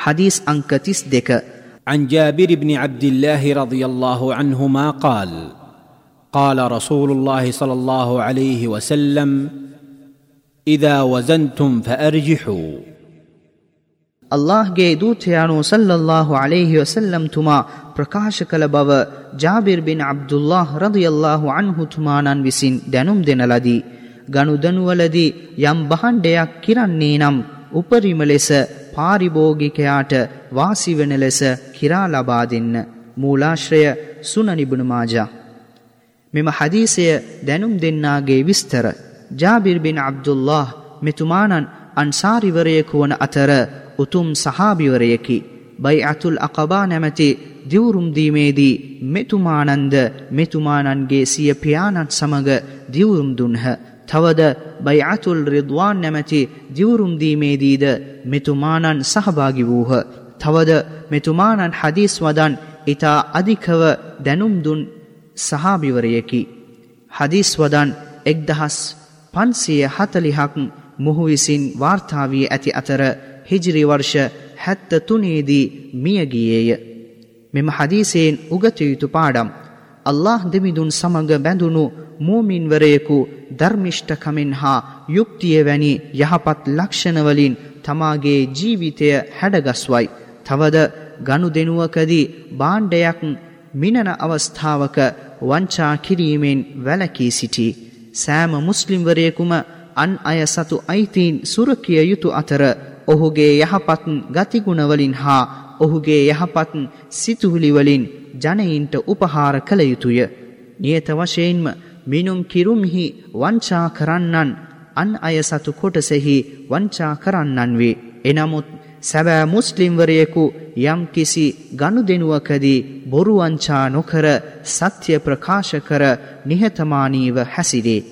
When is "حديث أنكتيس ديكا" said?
0.00-1.36